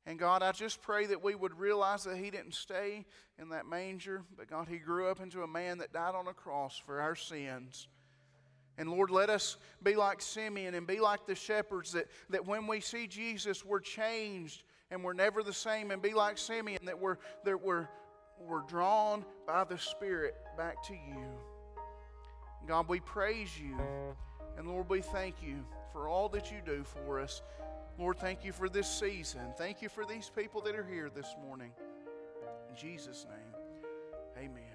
And 0.06 0.20
God, 0.20 0.44
I 0.44 0.52
just 0.52 0.82
pray 0.82 1.06
that 1.08 1.24
we 1.24 1.34
would 1.34 1.58
realize 1.58 2.04
that 2.04 2.18
He 2.18 2.30
didn't 2.30 2.54
stay 2.54 3.06
in 3.40 3.50
that 3.50 3.66
manger, 3.66 4.22
but 4.38 4.48
God, 4.50 4.68
He 4.68 4.78
grew 4.78 5.08
up 5.08 5.22
into 5.22 5.44
a 5.44 5.48
man 5.48 5.80
that 5.80 5.94
died 5.94 6.16
on 6.16 6.28
a 6.28 6.34
cross 6.34 6.78
for 6.78 7.00
our 7.00 7.16
sins. 7.16 7.88
And 8.78 8.90
Lord, 8.90 9.12
let 9.12 9.30
us 9.30 9.58
be 9.84 9.96
like 9.96 10.22
Simeon 10.22 10.74
and 10.74 10.88
be 10.88 11.00
like 11.00 11.26
the 11.26 11.36
shepherds 11.36 11.92
that, 11.92 12.08
that 12.30 12.46
when 12.46 12.66
we 12.66 12.80
see 12.80 13.08
Jesus, 13.08 13.64
we're 13.64 13.80
changed 13.80 14.64
and 14.90 15.04
we're 15.04 15.14
never 15.14 15.44
the 15.44 15.54
same. 15.54 15.92
And 15.92 16.02
be 16.02 16.14
like 16.14 16.38
Simeon 16.38 16.80
that 16.86 17.00
we're, 17.00 17.18
that 17.46 17.64
we're, 17.64 17.88
we're 18.40 18.64
drawn 18.64 19.26
by 19.46 19.64
the 19.64 19.78
Spirit 19.78 20.36
back 20.58 20.82
to 20.84 20.94
you. 20.94 21.26
God, 22.68 22.88
we 22.88 23.00
praise 23.00 23.60
you. 23.60 23.78
And 24.58 24.68
Lord, 24.68 24.90
we 24.90 25.02
thank 25.02 25.36
you 25.42 25.66
for 25.92 26.08
all 26.08 26.30
that 26.30 26.52
you 26.52 26.58
do 26.66 26.84
for 26.84 27.20
us. 27.20 27.42
Lord, 28.00 28.18
thank 28.18 28.44
you 28.44 28.52
for 28.52 28.70
this 28.70 28.88
season. 28.88 29.42
Thank 29.58 29.82
you 29.82 29.90
for 29.90 30.06
these 30.06 30.30
people 30.36 30.62
that 30.62 30.76
are 30.76 30.86
here 30.86 31.10
this 31.14 31.36
morning. 31.46 31.72
In 32.70 32.76
Jesus' 32.76 33.26
name, 33.30 34.50
amen. 34.50 34.73